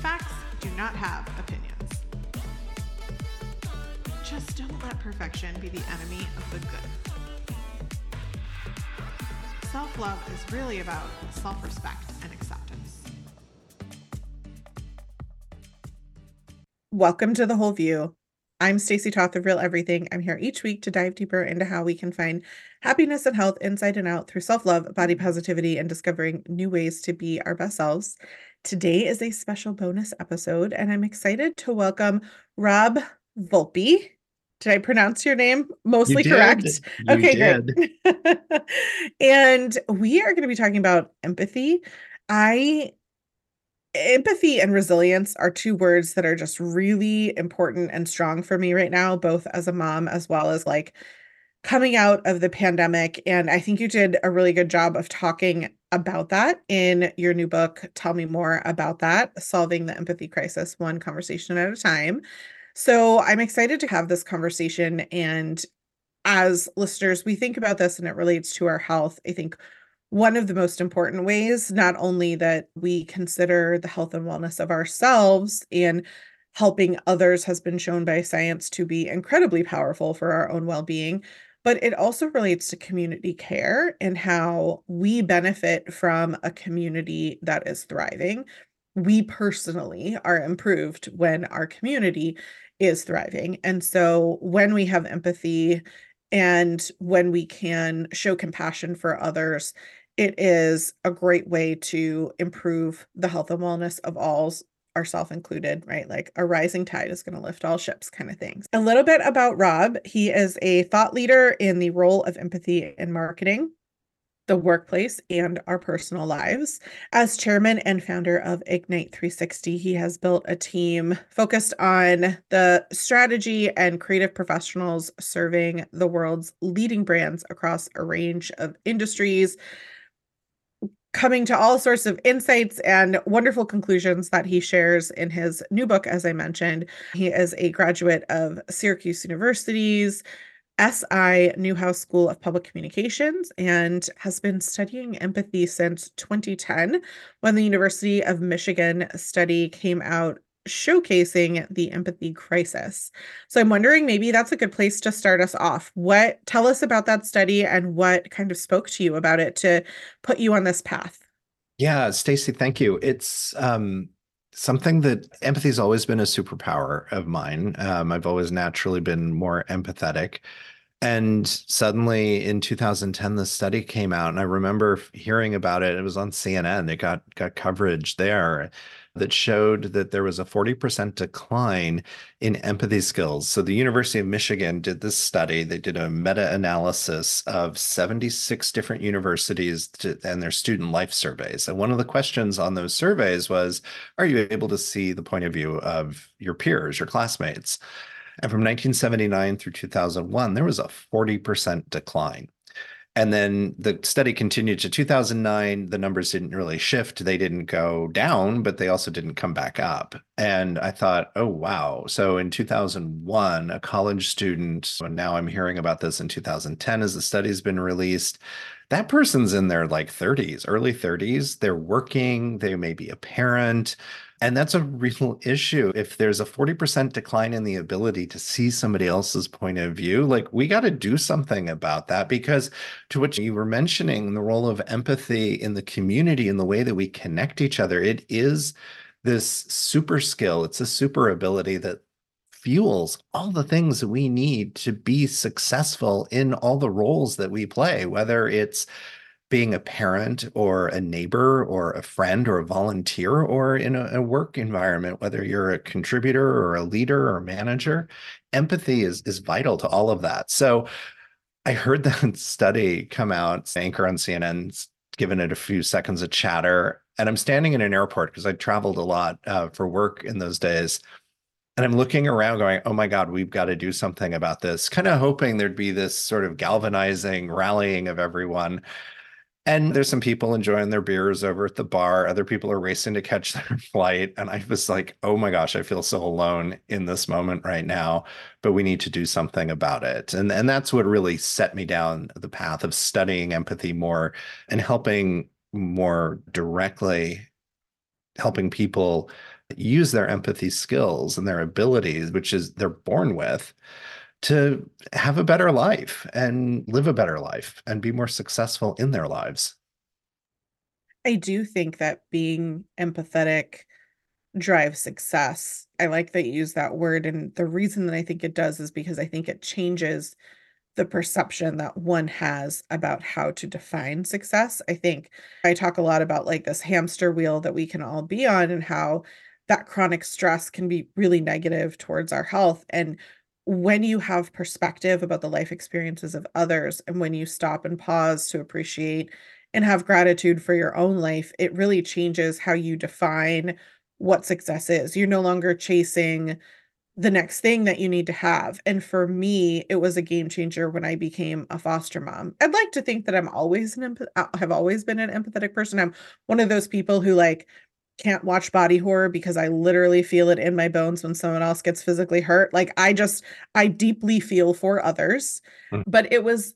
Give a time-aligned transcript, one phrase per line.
[0.00, 1.90] Facts do not have opinions.
[4.24, 7.54] Just don't let perfection be the enemy of the good.
[9.70, 13.02] Self love is really about self respect and acceptance.
[16.90, 18.14] Welcome to The Whole View.
[18.62, 20.06] I'm Stacy Toth of Real Everything.
[20.12, 22.42] I'm here each week to dive deeper into how we can find
[22.82, 27.00] happiness and health inside and out through self love, body positivity, and discovering new ways
[27.02, 28.18] to be our best selves.
[28.62, 32.20] Today is a special bonus episode, and I'm excited to welcome
[32.58, 32.98] Rob
[33.38, 34.10] Volpe.
[34.60, 36.66] Did I pronounce your name mostly You correct?
[36.98, 37.74] You okay, did.
[37.74, 38.38] great.
[39.20, 41.80] and we are going to be talking about empathy.
[42.28, 42.92] I
[43.94, 48.74] empathy and resilience are two words that are just really important and strong for me
[48.74, 50.92] right now, both as a mom as well as like
[51.62, 53.22] coming out of the pandemic.
[53.26, 57.34] And I think you did a really good job of talking about that in your
[57.34, 57.84] new book.
[57.94, 62.22] Tell me more about that Solving the Empathy Crisis, one conversation at a time.
[62.74, 65.00] So I'm excited to have this conversation.
[65.12, 65.62] And
[66.24, 69.18] as listeners, we think about this and it relates to our health.
[69.26, 69.56] I think
[70.10, 74.60] one of the most important ways, not only that we consider the health and wellness
[74.60, 76.06] of ourselves and
[76.54, 80.82] helping others has been shown by science to be incredibly powerful for our own well
[80.82, 81.22] being,
[81.64, 87.66] but it also relates to community care and how we benefit from a community that
[87.66, 88.44] is thriving.
[88.94, 92.36] We personally are improved when our community
[92.78, 93.58] is thriving.
[93.62, 95.82] And so when we have empathy
[96.32, 99.74] and when we can show compassion for others,
[100.16, 104.52] it is a great way to improve the health and wellness of all
[105.00, 106.06] ourself included, right?
[106.08, 108.66] Like a rising tide is going to lift all ships kind of things.
[108.74, 109.96] A little bit about Rob.
[110.04, 113.70] He is a thought leader in the role of empathy in marketing,
[114.46, 116.80] the workplace, and our personal lives.
[117.14, 122.86] As chairman and founder of Ignite 360, he has built a team focused on the
[122.92, 129.56] strategy and creative professionals serving the world's leading brands across a range of industries
[131.12, 135.86] coming to all sorts of insights and wonderful conclusions that he shares in his new
[135.86, 136.86] book, as I mentioned.
[137.14, 140.22] He is a graduate of Syracuse University's
[140.80, 147.02] SI Newhouse School of Public Communications and has been studying empathy since 2010
[147.40, 150.38] when the University of Michigan study came out
[150.70, 153.10] showcasing the empathy crisis.
[153.48, 155.90] So I'm wondering maybe that's a good place to start us off.
[155.94, 159.56] What tell us about that study and what kind of spoke to you about it
[159.56, 159.82] to
[160.22, 161.18] put you on this path?
[161.78, 162.98] Yeah, Stacy, thank you.
[163.02, 164.10] It's um,
[164.52, 167.74] something that empathy has always been a superpower of mine.
[167.78, 170.40] Um, I've always naturally been more empathetic.
[171.02, 175.94] And suddenly in 2010, the study came out, and I remember hearing about it.
[175.94, 176.90] It was on CNN.
[176.90, 178.70] It got got coverage there
[179.14, 182.04] that showed that there was a 40% decline
[182.40, 183.48] in empathy skills.
[183.48, 185.64] So the University of Michigan did this study.
[185.64, 191.66] They did a meta-analysis of 76 different universities to, and their student life surveys.
[191.66, 193.82] And one of the questions on those surveys was,
[194.16, 197.78] are you able to see the point of view of your peers, your classmates?
[198.42, 202.48] And from 1979 through 2001, there was a 40% decline.
[203.16, 205.90] And then the study continued to 2009.
[205.90, 207.24] The numbers didn't really shift.
[207.24, 210.14] They didn't go down, but they also didn't come back up.
[210.38, 212.04] And I thought, oh, wow.
[212.06, 217.14] So in 2001, a college student, and now I'm hearing about this in 2010 as
[217.14, 218.38] the study's been released.
[218.90, 221.58] That person's in their like 30s, early 30s.
[221.58, 223.96] They're working, they may be a parent.
[224.40, 225.92] And that's a real issue.
[225.94, 230.24] If there's a 40% decline in the ability to see somebody else's point of view,
[230.24, 232.70] like we got to do something about that because
[233.10, 236.82] to what you were mentioning, the role of empathy in the community and the way
[236.82, 238.74] that we connect each other, it is
[239.24, 240.64] this super skill.
[240.64, 242.00] It's a super ability that
[242.52, 247.50] fuels all the things that we need to be successful in all the roles that
[247.50, 248.86] we play, whether it's
[249.50, 254.06] being a parent or a neighbor or a friend or a volunteer or in a,
[254.12, 258.08] a, work environment, whether you're a contributor or a leader or manager,
[258.52, 260.50] empathy is, is vital to all of that.
[260.50, 260.86] So
[261.66, 266.30] I heard that study come out, anchor on CNN, given it a few seconds of
[266.30, 267.02] chatter.
[267.18, 270.38] And I'm standing in an airport because I traveled a lot uh, for work in
[270.38, 271.00] those days.
[271.76, 274.88] And I'm looking around going, oh my God, we've got to do something about this,
[274.88, 278.82] kind of hoping there'd be this sort of galvanizing rallying of everyone.
[279.66, 282.26] And there's some people enjoying their beers over at the bar.
[282.26, 284.32] Other people are racing to catch their flight.
[284.36, 287.84] And I was like, oh my gosh, I feel so alone in this moment right
[287.84, 288.24] now,
[288.62, 290.32] but we need to do something about it.
[290.32, 294.32] And, and that's what really set me down the path of studying empathy more
[294.70, 297.46] and helping more directly,
[298.38, 299.30] helping people
[299.76, 303.72] use their empathy skills and their abilities, which is they're born with,
[304.42, 309.10] to have a better life and live a better life and be more successful in
[309.10, 309.76] their lives.
[311.26, 313.80] I do think that being empathetic
[314.56, 315.86] drives success.
[316.00, 317.26] I like that you use that word.
[317.26, 320.36] And the reason that I think it does is because I think it changes
[320.96, 324.82] the perception that one has about how to define success.
[324.88, 325.30] I think
[325.64, 328.70] I talk a lot about like this hamster wheel that we can all be on
[328.70, 329.22] and how
[329.68, 332.84] that chronic stress can be really negative towards our health.
[332.90, 333.18] And
[333.70, 338.00] when you have perspective about the life experiences of others and when you stop and
[338.00, 339.30] pause to appreciate
[339.72, 343.76] and have gratitude for your own life, it really changes how you define
[344.18, 345.16] what success is.
[345.16, 346.56] You're no longer chasing
[347.16, 348.80] the next thing that you need to have.
[348.86, 352.56] And for me, it was a game changer when I became a foster mom.
[352.60, 355.74] I'd like to think that I'm always an empath- uh, have always been an empathetic
[355.74, 356.00] person.
[356.00, 356.12] I'm
[356.46, 357.68] one of those people who like
[358.20, 361.82] can't watch body horror because I literally feel it in my bones when someone else
[361.82, 362.72] gets physically hurt.
[362.74, 363.42] Like I just
[363.74, 365.62] I deeply feel for others.
[365.92, 366.04] Mm.
[366.06, 366.74] But it was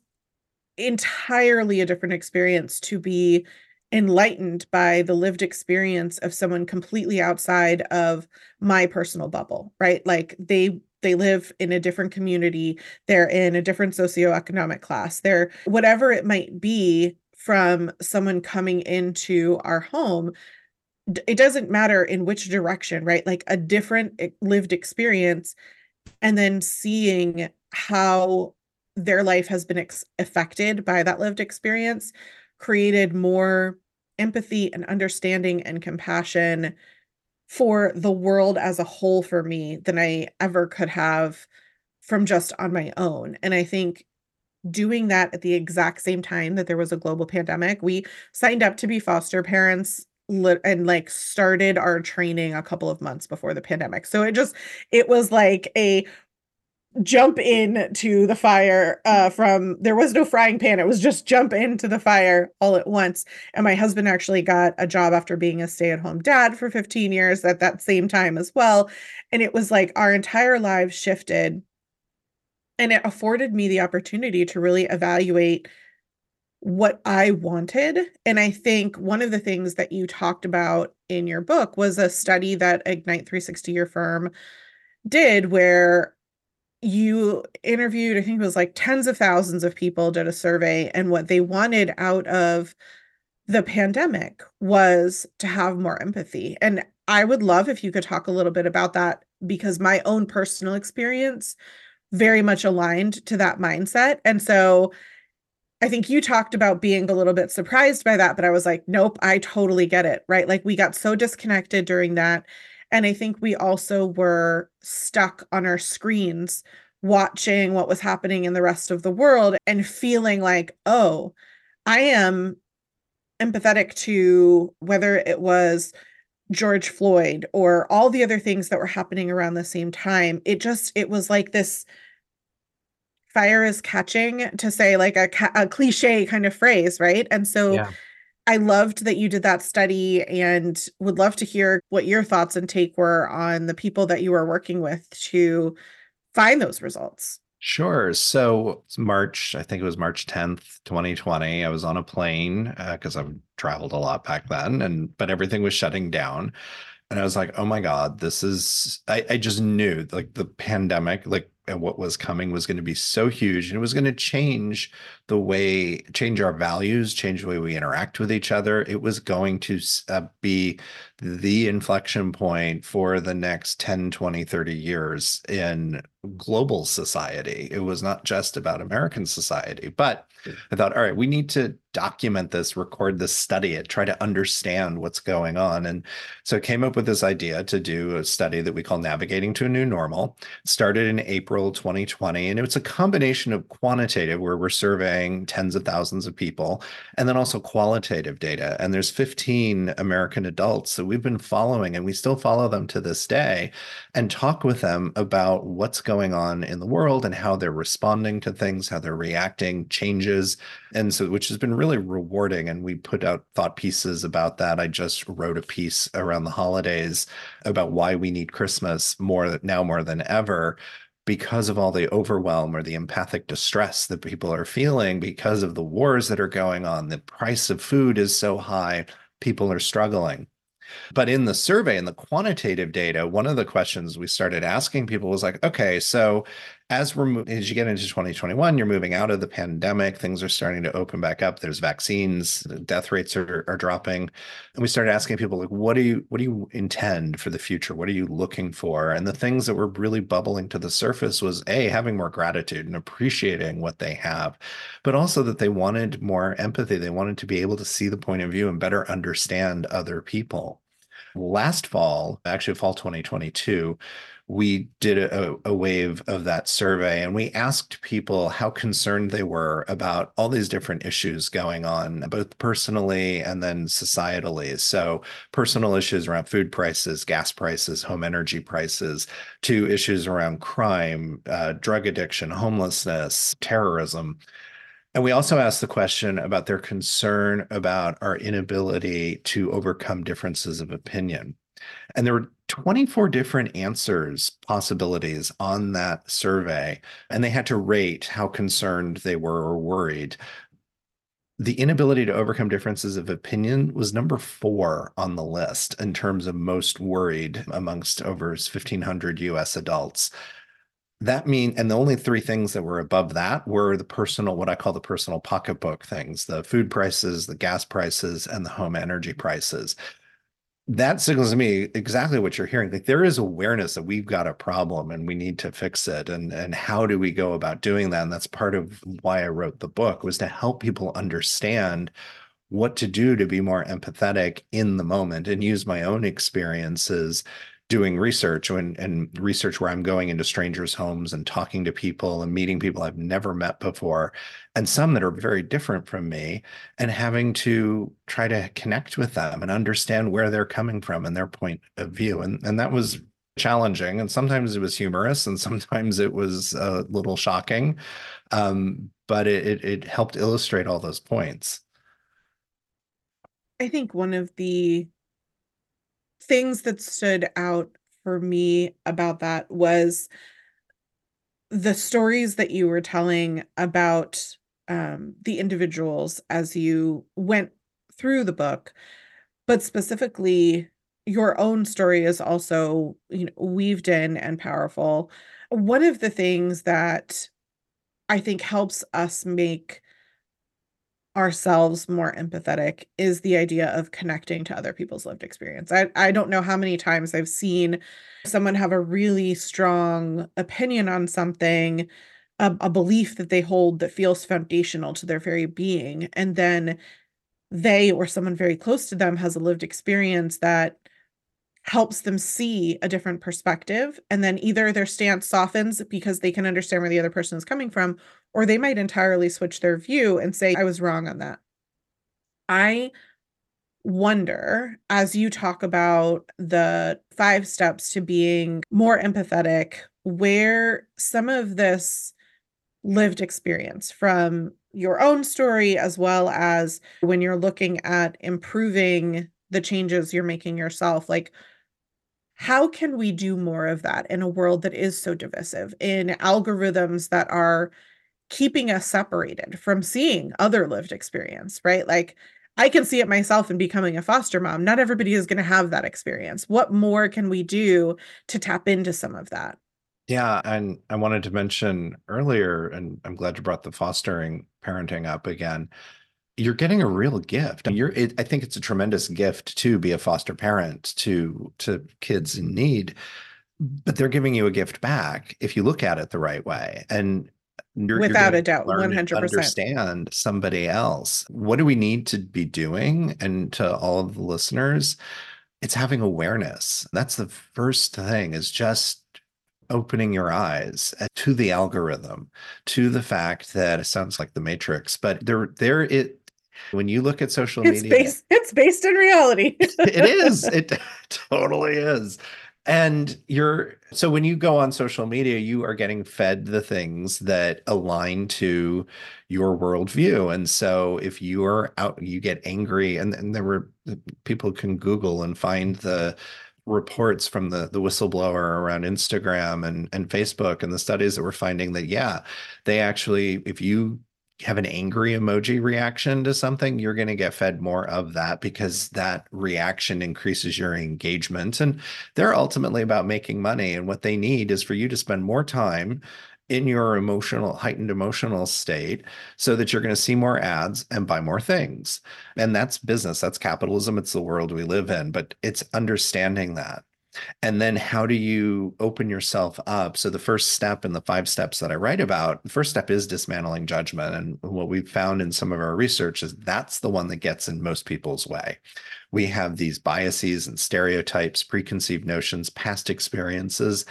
[0.77, 3.47] entirely a different experience to be
[3.93, 8.27] enlightened by the lived experience of someone completely outside of
[8.61, 10.05] my personal bubble, right?
[10.07, 15.53] Like they they live in a different community, they're in a different socioeconomic class, they're
[15.67, 20.33] whatever it might be from someone coming into our home
[21.07, 23.27] it doesn't matter in which direction, right?
[23.27, 25.55] Like a different lived experience
[26.23, 28.55] and then seeing how
[28.97, 32.13] their life has been ex- affected by that lived experience
[32.59, 33.79] created more
[34.19, 36.75] empathy and understanding and compassion
[37.49, 41.47] for the world as a whole for me than I ever could have
[42.01, 43.37] from just on my own.
[43.43, 44.07] And I think
[44.71, 48.63] doing that at the exact same time that there was a global pandemic, we signed
[48.63, 53.55] up to be foster parents and like started our training a couple of months before
[53.55, 54.07] the pandemic.
[54.07, 54.55] So it just
[54.91, 56.07] it was like a
[57.03, 61.27] jump in to the fire uh from there was no frying pan it was just
[61.27, 63.25] jump into the fire all at once.
[63.55, 67.45] And my husband actually got a job after being a stay-at-home dad for 15 years
[67.45, 68.89] at that same time as well.
[69.33, 71.63] And it was like our entire lives shifted.
[72.79, 75.69] And it afforded me the opportunity to really evaluate
[76.65, 77.99] what I wanted.
[78.25, 81.99] And I think one of the things that you talked about in your book was
[81.99, 84.31] a study that Ignite 360 Your Firm
[85.07, 86.15] did where
[86.81, 90.91] you interviewed, I think it was like tens of thousands of people, did a survey,
[90.95, 92.75] and what they wanted out of
[93.47, 96.57] the pandemic was to have more empathy.
[96.63, 100.01] And I would love if you could talk a little bit about that because my
[100.07, 101.57] own personal experience
[102.13, 104.21] very much aligned to that mindset.
[104.25, 104.93] And so
[105.85, 108.65] I think you talked about being a little bit surprised by that, but I was
[108.65, 110.25] like, nope, I totally get it.
[110.29, 110.49] Right.
[110.49, 112.47] Like we got so disconnected during that.
[112.91, 116.65] And I think we also were stuck on our screens
[117.03, 121.35] watching what was happening in the rest of the world and feeling like, oh,
[121.85, 122.57] I am
[123.39, 125.93] empathetic to whether it was
[126.51, 130.41] George Floyd or all the other things that were happening around the same time.
[130.47, 131.85] It just, it was like this
[133.35, 137.27] fire is catching to say like a, a cliche kind of phrase, right?
[137.31, 137.91] And so yeah.
[138.47, 142.57] I loved that you did that study and would love to hear what your thoughts
[142.57, 145.75] and take were on the people that you were working with to
[146.35, 147.41] find those results.
[147.59, 148.13] Sure.
[148.13, 151.65] So March, I think it was March 10th, 2020.
[151.65, 155.31] I was on a plane because uh, I've traveled a lot back then, and but
[155.31, 156.53] everything was shutting down.
[157.11, 160.45] And I was like, oh my God, this is I, I just knew like the
[160.45, 163.95] pandemic, like and what was coming was going to be so huge and it was
[163.95, 164.93] going to change
[165.27, 169.19] the way change our values change the way we interact with each other it was
[169.19, 170.79] going to uh, be
[171.23, 176.03] the inflection point for the next 10 20 30 years in
[176.37, 177.69] global society.
[177.71, 180.29] It was not just about american society but
[180.71, 184.23] i thought all right we need to document this record this study it try to
[184.23, 185.87] understand what's going on.
[185.87, 186.05] And
[186.43, 189.55] so I came up with this idea to do a study that we call navigating
[189.55, 190.37] to a new normal.
[190.43, 195.14] It started in april 2020 and it's a combination of quantitative where we're surveying
[195.47, 196.83] tens of thousands of people
[197.17, 202.05] and then also qualitative data and there's 15 american adults that we've been following and
[202.05, 203.73] we still follow them to this day
[204.15, 208.41] and talk with them about what's going on in the world and how they're responding
[208.41, 210.59] to things how they're reacting changes
[210.93, 212.69] and so which has been really really rewarding.
[212.69, 214.81] And we put out thought pieces about that.
[214.81, 217.27] I just wrote a piece around the holidays
[217.65, 220.77] about why we need Christmas more now more than ever
[221.25, 225.75] because of all the overwhelm or the empathic distress that people are feeling because of
[225.75, 227.09] the wars that are going on.
[227.09, 229.07] The price of food is so high,
[229.41, 230.47] people are struggling.
[231.15, 235.07] But in the survey and the quantitative data, one of the questions we started asking
[235.07, 236.45] people was like, okay, so
[236.91, 240.51] as we're as you get into 2021, you're moving out of the pandemic, things are
[240.51, 241.61] starting to open back up.
[241.61, 244.31] There's vaccines, death rates are, are dropping.
[244.75, 247.59] And we started asking people like, what do you what do you intend for the
[247.59, 247.95] future?
[247.95, 249.13] What are you looking for?
[249.13, 252.87] And the things that were really bubbling to the surface was a having more gratitude
[252.87, 254.59] and appreciating what they have,
[255.03, 256.99] but also that they wanted more empathy.
[256.99, 260.21] They wanted to be able to see the point of view and better understand other
[260.21, 260.83] people.
[261.35, 263.99] Last fall, actually fall 2022,
[264.47, 269.43] we did a, a, wave of that survey and we asked people how concerned they
[269.43, 274.79] were about all these different issues going on, both personally and then societally.
[274.79, 275.23] So,
[275.53, 279.27] personal issues around food prices, gas prices, home energy prices,
[279.63, 284.39] to issues around crime, uh, drug addiction, homelessness, terrorism.
[285.15, 290.83] And we also asked the question about their concern about our inability to overcome differences
[290.83, 291.55] of opinion.
[292.15, 297.01] And there were 24 different answers possibilities on that survey,
[297.31, 300.37] and they had to rate how concerned they were or worried.
[301.61, 306.49] The inability to overcome differences of opinion was number four on the list in terms
[306.49, 310.33] of most worried amongst over 1,500 US adults.
[311.21, 314.69] That mean, and the only three things that were above that were the personal, what
[314.69, 318.97] I call the personal pocketbook things the food prices, the gas prices, and the home
[318.97, 319.95] energy prices
[320.87, 324.47] that signals to me exactly what you're hearing like there is awareness that we've got
[324.47, 327.81] a problem and we need to fix it and and how do we go about
[327.81, 328.23] doing that?
[328.23, 332.11] And that's part of why i wrote the book was to help people understand
[332.69, 337.45] what to do to be more empathetic in the moment and use my own experiences
[337.89, 342.43] doing research and, and research where I'm going into strangers' homes and talking to people
[342.43, 344.33] and meeting people I've never met before,
[344.75, 346.63] and some that are very different from me,
[346.99, 351.37] and having to try to connect with them and understand where they're coming from and
[351.37, 352.43] their point of view.
[352.43, 353.21] And, and that was
[353.57, 354.21] challenging.
[354.21, 357.99] And sometimes it was humorous and sometimes it was a little shocking.
[358.51, 361.81] Um, but it, it, it helped illustrate all those points.
[363.81, 365.09] I think one of the
[366.45, 367.91] things that stood out
[368.23, 370.29] for me about that was
[371.71, 374.47] the stories that you were telling about
[374.89, 377.71] um, the individuals as you went
[378.17, 378.93] through the book,
[379.67, 380.89] but specifically
[381.27, 385.31] your own story is also you know weaved in and powerful.
[385.71, 387.49] One of the things that
[388.29, 390.03] I think helps us make
[391.37, 395.91] ourselves more empathetic is the idea of connecting to other people's lived experience.
[395.91, 397.99] I, I don't know how many times I've seen
[398.45, 402.09] someone have a really strong opinion on something,
[402.61, 406.29] a, a belief that they hold that feels foundational to their very being.
[406.35, 406.99] And then
[407.71, 410.99] they or someone very close to them has a lived experience that
[411.83, 416.65] helps them see a different perspective and then either their stance softens because they can
[416.65, 418.17] understand where the other person is coming from
[418.55, 421.59] or they might entirely switch their view and say i was wrong on that.
[422.69, 423.11] I
[424.05, 429.95] wonder as you talk about the five steps to being more empathetic
[430.25, 432.35] where some of this
[433.03, 439.81] lived experience from your own story as well as when you're looking at improving the
[439.81, 441.53] changes you're making yourself like
[442.55, 446.29] how can we do more of that in a world that is so divisive in
[446.41, 447.91] algorithms that are
[448.55, 452.07] keeping us separated from seeing other lived experience right?
[452.07, 452.37] Like
[452.77, 454.85] i can see it myself in becoming a foster mom.
[454.85, 456.69] Not everybody is going to have that experience.
[456.69, 458.17] What more can we do
[458.49, 459.79] to tap into some of that?
[460.29, 465.27] Yeah and i wanted to mention earlier and i'm glad you brought the fostering parenting
[465.27, 465.89] up again.
[466.57, 467.89] You're getting a real gift.
[467.91, 472.07] You're, it, I think it's a tremendous gift to be a foster parent to to
[472.21, 473.17] kids in need,
[473.81, 477.05] but they're giving you a gift back if you look at it the right way.
[477.11, 477.51] And
[477.95, 481.45] you're, without you're a doubt, one hundred percent understand somebody else.
[481.49, 483.37] What do we need to be doing?
[483.41, 485.17] And to all of the listeners,
[485.83, 487.07] it's having awareness.
[487.13, 488.55] That's the first thing.
[488.55, 489.21] Is just
[489.91, 492.51] opening your eyes uh, to the algorithm
[492.87, 496.41] to the fact that it sounds like the matrix but there there it
[496.91, 499.77] when you look at social it's media, based, it's based in reality.
[499.81, 500.65] it is.
[500.75, 500.93] It
[501.29, 502.39] totally is.
[502.87, 507.39] And you're so when you go on social media, you are getting fed the things
[507.41, 509.07] that align to
[509.49, 510.55] your worldview.
[510.55, 513.91] And so if you are out, you get angry, and, and there were
[514.45, 516.37] people can Google and find the
[516.87, 521.53] reports from the the whistleblower around Instagram and and Facebook and the studies that were
[521.53, 522.41] finding that yeah,
[522.85, 524.21] they actually if you
[524.63, 528.61] have an angry emoji reaction to something, you're going to get fed more of that
[528.61, 531.81] because that reaction increases your engagement.
[531.81, 532.01] And
[532.35, 533.95] they're ultimately about making money.
[533.95, 536.23] And what they need is for you to spend more time
[536.69, 539.25] in your emotional, heightened emotional state
[539.57, 542.21] so that you're going to see more ads and buy more things.
[542.57, 545.31] And that's business, that's capitalism, it's the world we live in.
[545.31, 547.05] But it's understanding that
[547.63, 550.17] and then how do you open yourself up?
[550.17, 553.11] So the first step in the five steps that I write about, the first step
[553.11, 554.35] is dismantling judgment.
[554.35, 557.69] And what we've found in some of our research is that's the one that gets
[557.69, 558.79] in most people's way.
[559.33, 564.05] We have these biases and stereotypes, preconceived notions, past experiences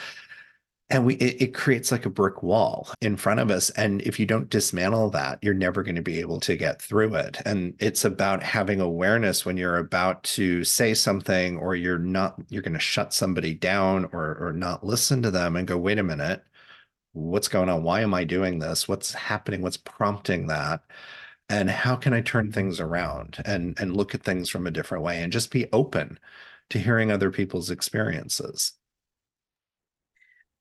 [0.90, 3.70] and we it, it, creates like a brick wall in front of us.
[3.72, 7.16] And if you don't dismantle that you're never going to be able to get through
[7.16, 7.42] it.
[7.46, 12.62] And it's about having awareness when you're about to say something or you're not you're
[12.62, 16.04] going to shut somebody down or or not listen to them and go wait a
[16.04, 16.44] minute.
[17.14, 17.84] What's going on?
[17.84, 18.88] Why am i doing this?
[18.88, 19.62] What's happening?
[19.62, 20.82] What's prompting that?
[21.50, 22.54] And how can i turn mm-hmm.
[22.54, 26.20] things around and and look at things from a different way and just be open
[26.70, 28.74] to hearing other people's experiences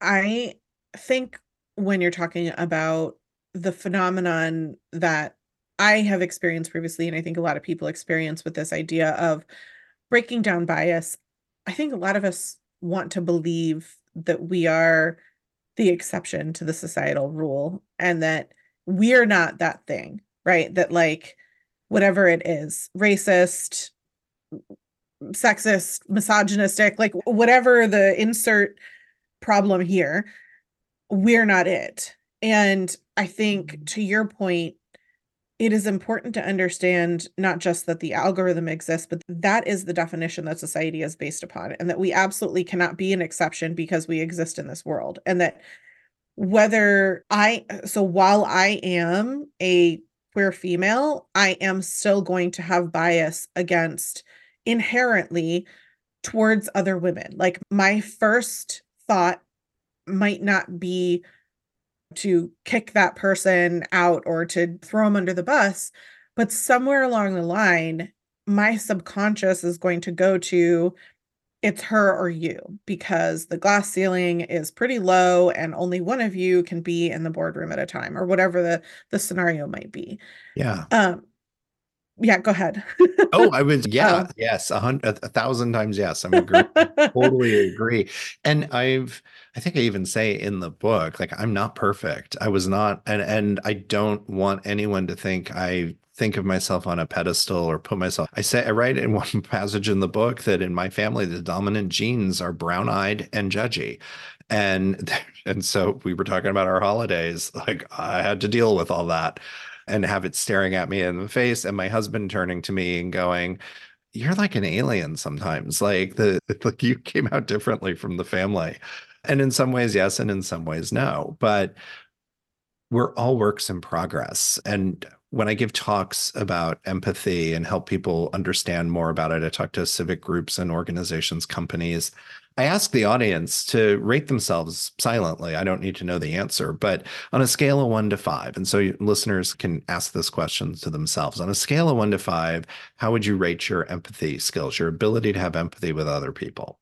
[0.02, 0.56] I
[0.97, 1.38] think
[1.76, 3.16] when you're talking about
[3.54, 5.37] the phenomenon that
[5.78, 9.11] I have experienced previously, and I think a lot of people experience with this idea
[9.12, 9.44] of
[10.11, 11.16] breaking down bias,
[11.66, 15.16] I think a lot of us want to believe that we are
[15.76, 18.52] the exception to the societal rule and that
[18.85, 20.75] we're not that thing, right?
[20.75, 21.37] That, like,
[21.88, 23.90] whatever it is, racist,
[25.26, 28.76] sexist, misogynistic, like, whatever the insert
[29.42, 30.26] problem here.
[31.11, 32.14] We're not it.
[32.40, 33.84] And I think mm-hmm.
[33.84, 34.76] to your point,
[35.58, 39.92] it is important to understand not just that the algorithm exists, but that is the
[39.92, 44.08] definition that society is based upon, and that we absolutely cannot be an exception because
[44.08, 45.20] we exist in this world.
[45.25, 45.61] And that
[46.34, 50.00] whether I, so while I am a
[50.32, 54.24] queer female, I am still going to have bias against
[54.66, 55.66] inherently
[56.24, 57.35] towards other women.
[57.37, 59.43] Like my first thought
[60.07, 61.25] might not be
[62.17, 65.93] to kick that person out or to throw them under the bus,
[66.37, 68.12] but somewhere along the line,
[68.47, 70.95] my subconscious is going to go to
[71.62, 76.35] it's her or you because the glass ceiling is pretty low and only one of
[76.35, 79.93] you can be in the boardroom at a time or whatever the the scenario might
[79.93, 80.19] be.
[80.57, 80.87] Yeah.
[80.91, 81.25] Um
[82.18, 82.83] yeah, go ahead.
[83.33, 84.33] oh, I was yeah, oh.
[84.37, 86.25] yes, a hundred, a thousand times yes.
[86.25, 86.62] I'm agree,
[86.98, 88.09] totally agree.
[88.44, 89.22] And I've,
[89.57, 92.37] I think I even say in the book, like I'm not perfect.
[92.40, 96.87] I was not, and and I don't want anyone to think I think of myself
[96.87, 98.29] on a pedestal or put myself.
[98.35, 101.42] I say I write in one passage in the book that in my family the
[101.42, 104.01] dominant genes are brown-eyed and judgy.
[104.51, 105.11] And
[105.46, 107.51] and so we were talking about our holidays.
[107.55, 109.40] Like I had to deal with all that
[109.92, 113.00] and have it staring at me in the face and my husband turning to me
[113.00, 113.59] and going
[114.12, 118.76] you're like an alien sometimes like the like you came out differently from the family
[119.24, 121.74] and in some ways yes and in some ways no but
[122.90, 128.28] we're all works in progress and when I give talks about empathy and help people
[128.35, 132.11] understand more about it, I talk to civic groups and organizations, companies.
[132.57, 135.57] I ask the audience to rate themselves silently.
[135.57, 138.57] I don't need to know the answer, but on a scale of one to five.
[138.57, 141.41] And so listeners can ask this question to themselves.
[141.41, 144.88] On a scale of one to five, how would you rate your empathy skills, your
[144.88, 146.79] ability to have empathy with other people?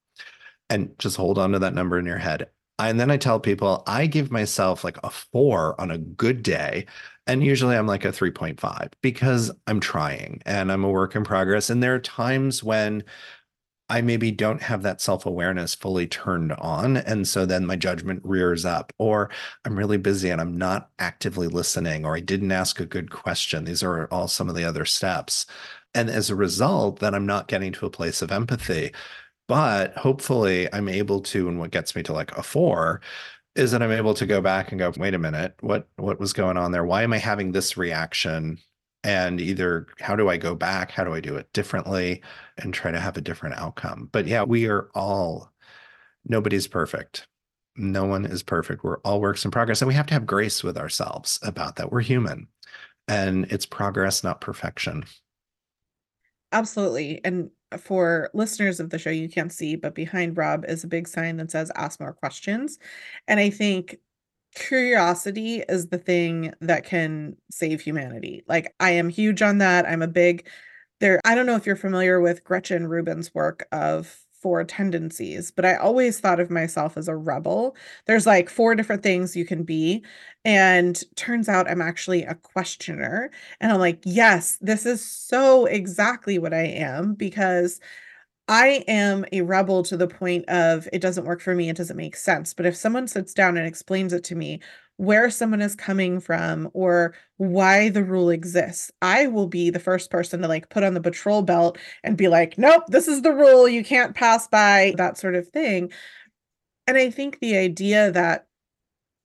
[0.68, 2.48] And just hold on to that number in your head.
[2.78, 6.86] And then I tell people I give myself like a four on a good day.
[7.26, 11.70] And usually I'm like a 3.5 because I'm trying and I'm a work in progress.
[11.70, 13.04] And there are times when
[13.90, 16.96] I maybe don't have that self awareness fully turned on.
[16.98, 19.30] And so then my judgment rears up, or
[19.64, 23.64] I'm really busy and I'm not actively listening, or I didn't ask a good question.
[23.64, 25.46] These are all some of the other steps.
[25.94, 28.92] And as a result, then I'm not getting to a place of empathy.
[29.48, 33.00] But hopefully, I'm able to, and what gets me to like a four
[33.56, 36.32] is that I'm able to go back and go, wait a minute, what what was
[36.32, 36.84] going on there?
[36.84, 38.58] Why am I having this reaction?
[39.02, 40.90] And either how do I go back?
[40.90, 42.22] How do I do it differently
[42.58, 44.08] and try to have a different outcome?
[44.12, 45.52] But yeah, we are all,
[46.26, 47.26] nobody's perfect.
[47.76, 48.84] No one is perfect.
[48.84, 49.80] We're all works in progress.
[49.80, 51.90] And we have to have grace with ourselves about that.
[51.90, 52.48] We're human
[53.08, 55.04] and it's progress, not perfection.
[56.52, 57.20] Absolutely.
[57.24, 61.06] And for listeners of the show, you can't see, but behind Rob is a big
[61.06, 62.78] sign that says ask more questions.
[63.28, 63.96] And I think
[64.54, 68.42] curiosity is the thing that can save humanity.
[68.48, 69.86] Like I am huge on that.
[69.86, 70.46] I'm a big
[71.00, 75.64] there I don't know if you're familiar with Gretchen Rubin's work of four tendencies, but
[75.66, 77.76] I always thought of myself as a rebel.
[78.06, 80.02] There's like four different things you can be.
[80.44, 83.30] And turns out I'm actually a questioner.
[83.60, 87.80] And I'm like, yes, this is so exactly what I am because
[88.50, 91.96] I am a rebel to the point of it doesn't work for me, it doesn't
[91.96, 92.52] make sense.
[92.52, 94.60] But if someone sits down and explains it to me,
[94.96, 100.10] where someone is coming from or why the rule exists, I will be the first
[100.10, 103.32] person to like put on the patrol belt and be like, nope, this is the
[103.32, 103.68] rule.
[103.68, 105.92] You can't pass by that sort of thing.
[106.86, 108.46] And I think the idea that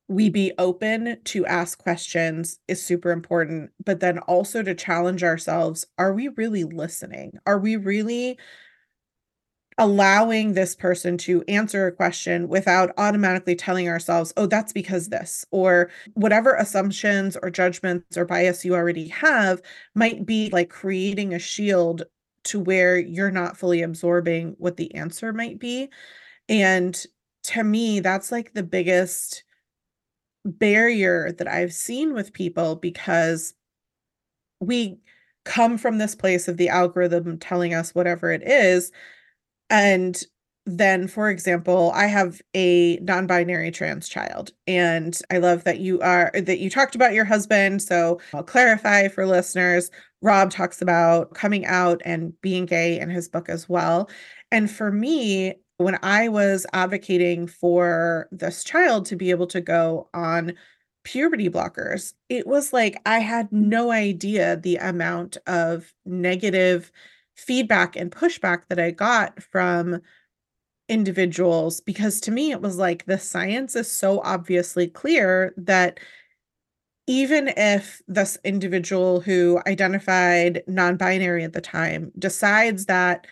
[0.07, 5.85] we be open to ask questions is super important, but then also to challenge ourselves
[5.97, 7.39] are we really listening?
[7.47, 8.37] Are we really
[9.77, 15.45] allowing this person to answer a question without automatically telling ourselves, oh, that's because this,
[15.51, 19.61] or whatever assumptions or judgments or bias you already have
[19.93, 22.03] might be like creating a shield
[22.45, 25.89] to where you're not fully absorbing what the answer might be.
[26.47, 26.95] And
[27.43, 29.43] to me, that's like the biggest
[30.45, 33.55] barrier that I've seen with people because
[34.59, 34.99] we
[35.43, 38.91] come from this place of the algorithm telling us whatever it is
[39.69, 40.21] and
[40.67, 45.99] then, for example, I have a non binary trans child, and I love that you
[46.01, 47.81] are that you talked about your husband.
[47.83, 49.91] So I'll clarify for listeners
[50.25, 54.09] Rob talks about coming out and being gay in his book as well.
[54.51, 60.09] And for me, when I was advocating for this child to be able to go
[60.15, 60.55] on
[61.03, 66.91] puberty blockers, it was like I had no idea the amount of negative
[67.35, 70.01] feedback and pushback that I got from
[70.87, 75.99] individuals because to me it was like the science is so obviously clear that
[77.07, 83.25] even if this individual who identified non-binary at the time decides that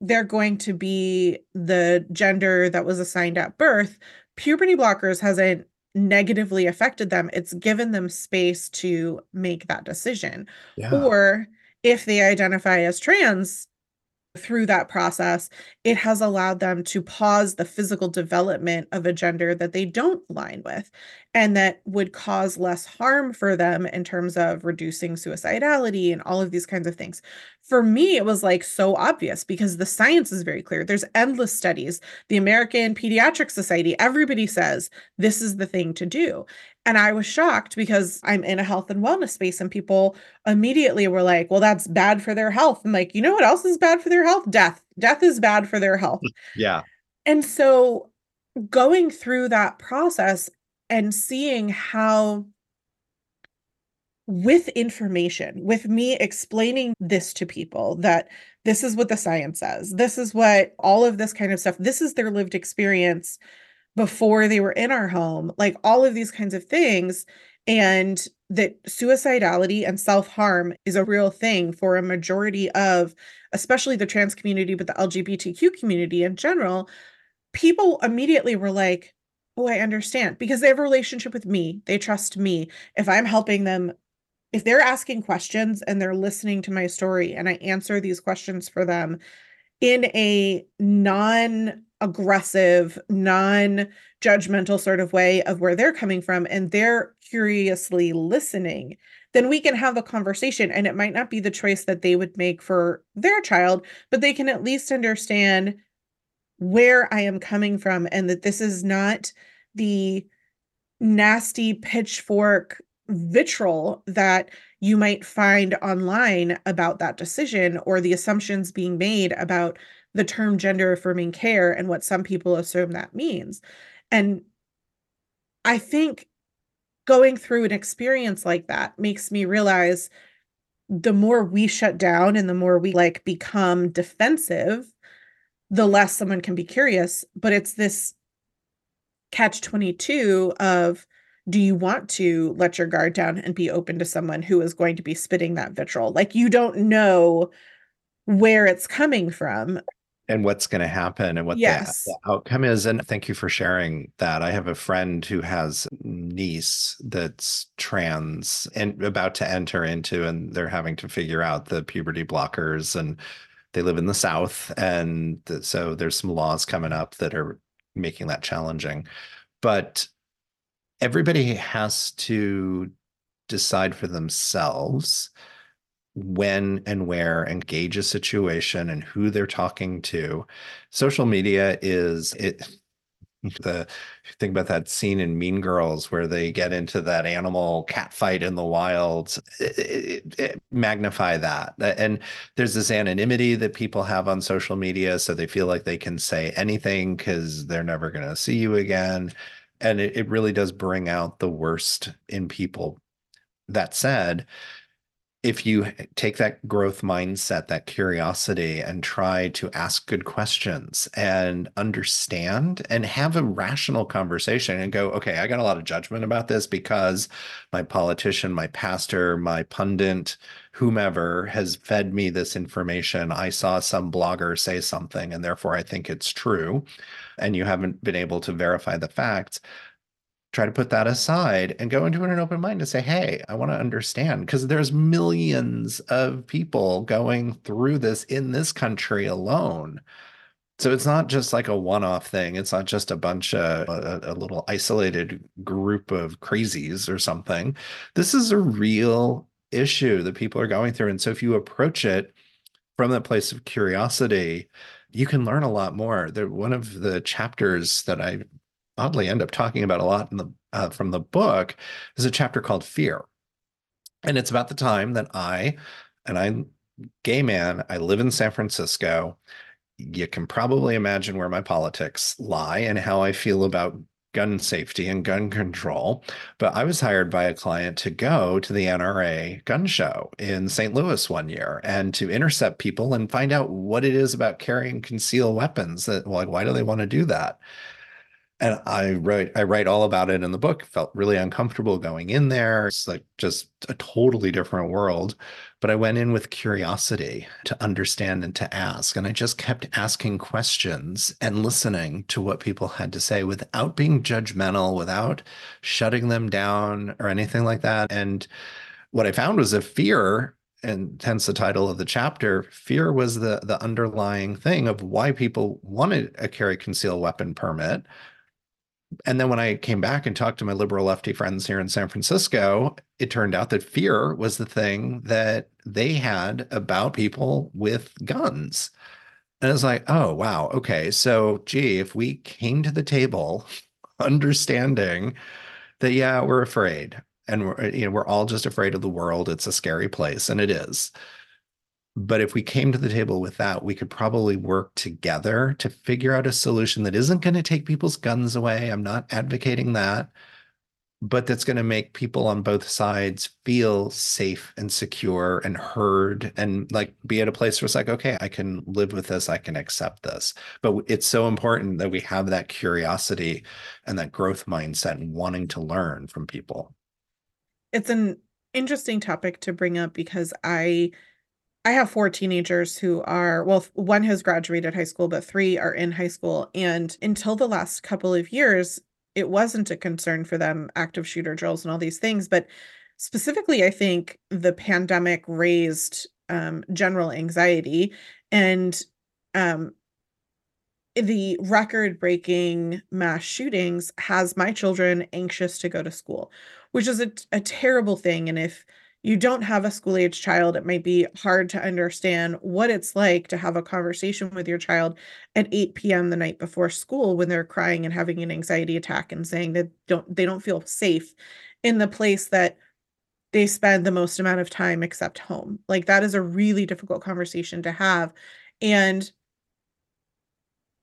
[0.00, 3.96] they're going to be the gender that was assigned at birth
[4.36, 10.44] puberty blockers hasn't negatively affected them it's given them space to make that decision
[10.76, 10.92] yeah.
[10.92, 11.46] or
[11.82, 13.66] if they identify as trans
[14.38, 15.48] through that process,
[15.84, 20.22] it has allowed them to pause the physical development of a gender that they don't
[20.30, 20.90] align with
[21.32, 26.40] and that would cause less harm for them in terms of reducing suicidality and all
[26.40, 27.22] of these kinds of things.
[27.62, 30.84] For me, it was like so obvious because the science is very clear.
[30.84, 32.00] There's endless studies.
[32.28, 36.46] The American Pediatric Society, everybody says this is the thing to do.
[36.84, 40.16] And I was shocked because I'm in a health and wellness space, and people
[40.46, 42.80] immediately were like, well, that's bad for their health.
[42.84, 44.50] I'm like, you know what else is bad for their health?
[44.50, 44.82] Death.
[44.98, 46.20] Death is bad for their health.
[46.56, 46.82] Yeah.
[47.26, 48.10] And so
[48.68, 50.50] going through that process
[50.90, 52.44] and seeing how
[54.26, 58.28] with information, with me explaining this to people that
[58.64, 61.76] this is what the science says, this is what all of this kind of stuff,
[61.78, 63.38] this is their lived experience
[63.96, 67.26] before they were in our home, like all of these kinds of things.
[67.66, 73.14] And that suicidality and self harm is a real thing for a majority of,
[73.52, 76.88] especially the trans community, but the LGBTQ community in general.
[77.52, 79.14] People immediately were like,
[79.60, 81.82] Oh, I understand because they have a relationship with me.
[81.84, 82.70] They trust me.
[82.96, 83.92] If I'm helping them,
[84.54, 88.70] if they're asking questions and they're listening to my story and I answer these questions
[88.70, 89.18] for them
[89.82, 93.86] in a non aggressive, non
[94.22, 98.96] judgmental sort of way of where they're coming from and they're curiously listening,
[99.34, 100.70] then we can have a conversation.
[100.70, 104.22] And it might not be the choice that they would make for their child, but
[104.22, 105.76] they can at least understand
[106.60, 109.34] where I am coming from and that this is not
[109.74, 110.26] the
[111.00, 118.98] nasty pitchfork vitriol that you might find online about that decision or the assumptions being
[118.98, 119.78] made about
[120.14, 123.60] the term gender affirming care and what some people assume that means.
[124.10, 124.42] And
[125.64, 126.26] I think
[127.06, 130.10] going through an experience like that makes me realize
[130.88, 134.86] the more we shut down and the more we like become defensive,
[135.70, 137.24] the less someone can be curious.
[137.36, 138.14] But it's this
[139.30, 141.06] catch 22 of
[141.48, 144.74] do you want to let your guard down and be open to someone who is
[144.74, 146.12] going to be spitting that vitriol?
[146.12, 147.50] Like you don't know
[148.26, 149.80] where it's coming from
[150.28, 152.04] and what's going to happen and what yes.
[152.04, 152.86] the, the, outcome is.
[152.86, 154.42] And thank you for sharing that.
[154.42, 160.54] I have a friend who has niece that's trans and about to enter into, and
[160.54, 162.94] they're having to figure out the puberty blockers.
[162.94, 163.18] And
[163.72, 164.72] they live in the South.
[164.76, 167.58] And so there's some laws coming up that are
[167.94, 169.06] making that challenging.
[169.62, 170.08] But
[171.00, 172.90] everybody has to
[173.48, 175.30] decide for themselves
[176.14, 180.46] when and where and gauge a situation and who they're talking to.
[180.90, 182.68] Social media is it
[183.42, 183.86] the
[184.38, 188.42] think about that scene in Mean Girls where they get into that animal cat fight
[188.42, 189.38] in the wild.
[189.58, 192.18] It, it, it, magnify that, and
[192.56, 196.18] there's this anonymity that people have on social media, so they feel like they can
[196.18, 199.32] say anything because they're never going to see you again,
[199.80, 203.00] and it, it really does bring out the worst in people.
[203.68, 204.46] That said,
[205.42, 211.68] if you take that growth mindset, that curiosity, and try to ask good questions and
[211.78, 216.24] understand and have a rational conversation and go, okay, I got a lot of judgment
[216.24, 217.28] about this because
[217.72, 220.36] my politician, my pastor, my pundit,
[220.72, 223.32] whomever has fed me this information.
[223.32, 226.84] I saw some blogger say something, and therefore I think it's true.
[227.38, 229.60] And you haven't been able to verify the facts
[230.52, 233.54] try to put that aside and go into an open mind and say hey i
[233.54, 234.46] want to understand.
[234.46, 240.00] Because there's millions of people going through this in this country alone.
[240.78, 242.56] So it's not just like a one-off thing.
[242.56, 247.76] It's not just a bunch of a, a little isolated group of crazies or something.
[248.14, 251.10] This is a real issue that people are going through.
[251.10, 252.32] And so if you approach it
[252.96, 254.68] from that place of curiosity
[255.12, 256.30] you can learn a lot more.
[256.30, 258.40] There, one of the chapters that I
[259.00, 261.74] oddly end up talking about a lot in the uh, from the book
[262.16, 263.24] is a chapter called fear.
[264.22, 265.76] And it's about the time that i
[266.26, 266.66] and i'm
[267.22, 269.38] gay man i live in san francisco.
[269.96, 273.98] You can probably imagine where my politics lie and how i feel about
[274.32, 276.22] gun safety and gun control.
[276.58, 280.68] But i was hired by a client to go to the nra gun show in
[280.68, 284.58] st louis one year and to intercept people and find out what it is about
[284.58, 287.58] carrying concealed weapons that like why do they want to do that
[288.60, 290.84] and I write I write all about it in the book.
[290.84, 292.88] Felt really uncomfortable going in there.
[292.88, 295.34] It's like just a totally different world.
[295.80, 299.16] But I went in with curiosity to understand and to ask.
[299.16, 303.96] And I just kept asking questions and listening to what people had to say without
[303.96, 305.42] being judgmental, without
[305.80, 308.12] shutting them down or anything like that.
[308.12, 308.46] And
[309.10, 313.36] what I found was a fear and hence the title of the chapter fear was
[313.36, 318.02] the the underlying thing of why people wanted a carry concealed weapon permit
[319.26, 321.88] and then when I came back and talked to my liberal lefty friends here in
[321.88, 327.70] San Francisco, it turned out that fear was the thing that they had about people
[327.74, 328.90] with guns.
[329.60, 330.68] And it's like, oh, wow.
[330.68, 331.10] Okay.
[331.10, 333.66] So, gee, if we came to the table
[334.20, 335.34] understanding
[336.00, 339.48] that, yeah, we're afraid and we're, you know, we're all just afraid of the world.
[339.48, 340.48] It's a scary place.
[340.48, 341.10] And it is.
[342.16, 345.88] But if we came to the table with that, we could probably work together to
[345.88, 348.90] figure out a solution that isn't going to take people's guns away.
[348.90, 350.30] I'm not advocating that,
[351.22, 356.52] but that's going to make people on both sides feel safe and secure and heard
[356.56, 359.48] and like be at a place where it's like, okay, I can live with this,
[359.48, 360.52] I can accept this.
[360.82, 363.64] But it's so important that we have that curiosity
[364.06, 366.92] and that growth mindset and wanting to learn from people.
[367.92, 368.38] It's an
[368.72, 371.12] interesting topic to bring up because I
[371.84, 375.94] I have four teenagers who are, well, one has graduated high school, but three are
[375.94, 376.70] in high school.
[376.74, 379.00] And until the last couple of years,
[379.34, 382.48] it wasn't a concern for them, active shooter drills and all these things.
[382.48, 382.66] But
[383.16, 388.12] specifically, I think the pandemic raised um, general anxiety
[388.52, 389.00] and
[389.54, 389.94] um,
[391.14, 396.50] the record breaking mass shootings has my children anxious to go to school,
[396.92, 398.48] which is a, a terrible thing.
[398.48, 398.84] And if
[399.22, 403.14] you don't have a school age child, it might be hard to understand what it's
[403.14, 405.18] like to have a conversation with your child
[405.54, 406.30] at 8 p.m.
[406.30, 409.90] the night before school when they're crying and having an anxiety attack and saying that
[410.06, 411.34] don't they don't feel safe
[411.82, 412.78] in the place that
[413.52, 415.80] they spend the most amount of time except home.
[415.88, 418.32] Like that is a really difficult conversation to have.
[418.80, 419.30] And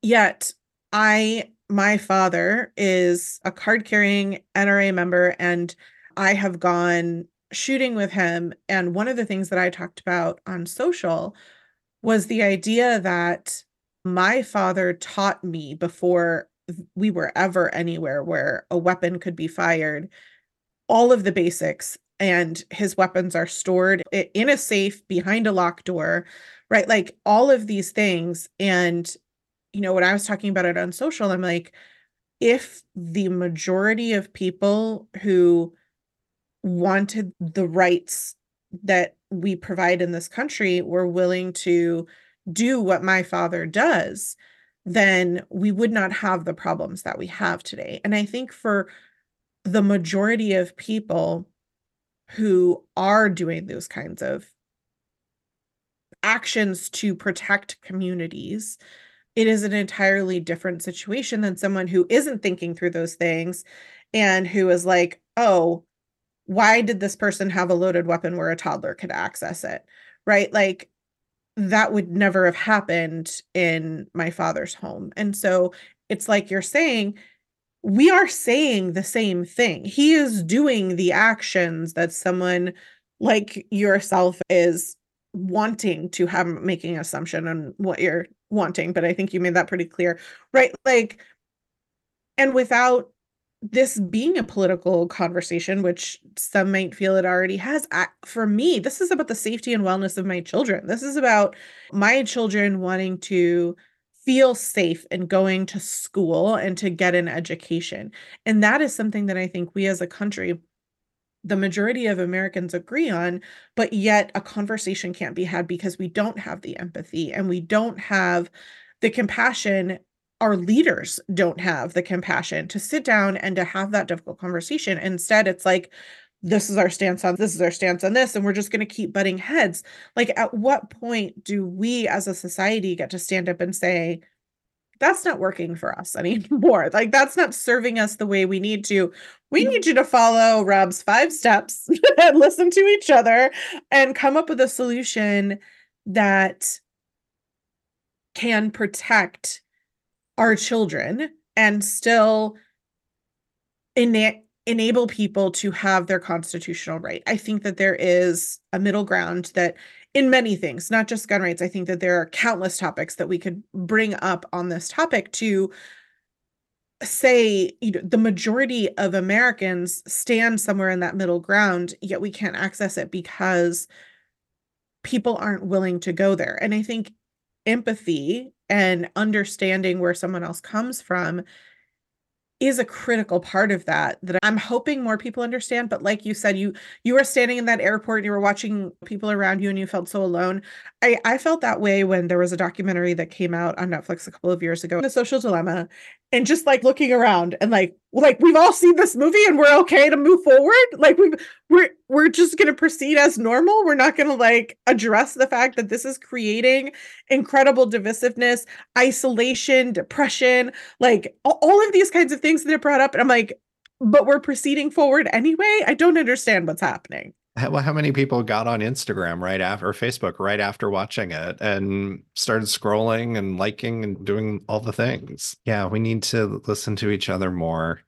[0.01, 0.53] yet
[0.91, 5.75] I my father is a card carrying NRA member and
[6.15, 10.39] I have gone shooting with him and one of the things that I talked about
[10.45, 11.35] on social
[12.01, 13.63] was the idea that
[14.03, 16.49] my father taught me before
[16.95, 20.09] we were ever anywhere where a weapon could be fired
[20.87, 25.85] all of the basics and his weapons are stored in a safe behind a locked
[25.85, 26.25] door
[26.69, 26.87] right?
[26.89, 29.09] Like all of these things and
[29.73, 31.73] you know when i was talking about it on social i'm like
[32.39, 35.73] if the majority of people who
[36.67, 38.35] wanted the rights
[38.83, 42.05] that we provide in this country were willing to
[42.51, 44.35] do what my father does,
[44.85, 47.99] then we would not have the problems that we have today.
[48.03, 48.89] And I think for
[49.63, 51.47] the majority of people
[52.31, 54.45] who are doing those kinds of
[56.23, 58.77] actions to protect communities,
[59.35, 63.63] it is an entirely different situation than someone who isn't thinking through those things
[64.13, 65.83] and who is like, oh,
[66.47, 69.85] why did this person have a loaded weapon where a toddler could access it?
[70.25, 70.51] Right?
[70.51, 70.89] Like
[71.57, 75.11] that would never have happened in my father's home.
[75.15, 75.73] And so
[76.09, 77.17] it's like you're saying,
[77.83, 79.85] we are saying the same thing.
[79.85, 82.73] He is doing the actions that someone
[83.19, 84.95] like yourself is
[85.33, 89.67] wanting to have making assumption on what you're wanting, but I think you made that
[89.67, 90.19] pretty clear.
[90.53, 90.71] Right?
[90.85, 91.19] Like
[92.37, 93.11] and without
[93.61, 98.79] this being a political conversation, which some might feel it already has, I, for me,
[98.79, 100.85] this is about the safety and wellness of my children.
[100.87, 101.55] This is about
[101.91, 103.75] my children wanting to
[104.25, 108.11] feel safe and going to school and to get an education.
[108.45, 110.59] And that is something that I think we as a country,
[111.43, 113.41] the majority of Americans agree on,
[113.75, 117.61] but yet a conversation can't be had because we don't have the empathy and we
[117.61, 118.51] don't have
[119.01, 119.99] the compassion
[120.39, 124.97] our leaders don't have the compassion to sit down and to have that difficult conversation.
[124.99, 125.91] Instead, it's like,
[126.43, 128.79] this is our stance on this is our stance on this, and we're just going
[128.79, 129.83] to keep butting heads.
[130.15, 134.21] Like, at what point do we as a society get to stand up and say,
[134.99, 136.89] that's not working for us anymore.
[136.93, 139.11] Like that's not serving us the way we need to.
[139.51, 141.89] We need you to follow Rob's five steps
[142.21, 143.51] and listen to each other
[143.91, 145.59] and come up with a solution
[146.05, 146.79] that
[148.35, 149.61] can protect
[150.37, 152.55] our children and still
[153.95, 157.23] ena- enable people to have their constitutional right.
[157.25, 159.75] I think that there is a middle ground that
[160.13, 163.29] in many things, not just gun rights, I think that there are countless topics that
[163.29, 165.71] we could bring up on this topic to
[167.03, 172.31] say you know the majority of Americans stand somewhere in that middle ground, yet we
[172.31, 173.87] can't access it because
[175.03, 176.57] people aren't willing to go there.
[176.61, 177.13] And I think
[177.65, 181.43] empathy and understanding where someone else comes from
[182.59, 185.89] is a critical part of that that I'm hoping more people understand.
[185.89, 188.91] But like you said you you were standing in that airport and you were watching
[189.05, 190.63] people around you and you felt so alone.
[191.03, 194.27] I I felt that way when there was a documentary that came out on Netflix
[194.27, 195.87] a couple of years ago The Social Dilemma
[196.31, 199.79] and just like looking around and like like we've all seen this movie and we're
[199.79, 200.73] okay to move forward.
[200.97, 201.31] Like we
[201.69, 203.85] we're we're just going to proceed as normal.
[203.85, 206.91] We're not going to like address the fact that this is creating
[207.29, 208.65] incredible divisiveness
[208.97, 213.13] isolation depression like all of these kinds of things that are brought up.
[213.13, 213.59] And i'm like
[213.99, 215.81] but we're proceeding forward anyway?
[215.87, 219.93] I don't understand what's happening how, how many people got on Instagram right after or
[219.93, 225.57] Facebook right after watching it and started scrolling and liking and doing all the things?
[225.65, 228.01] Yeah, we need to listen to each other more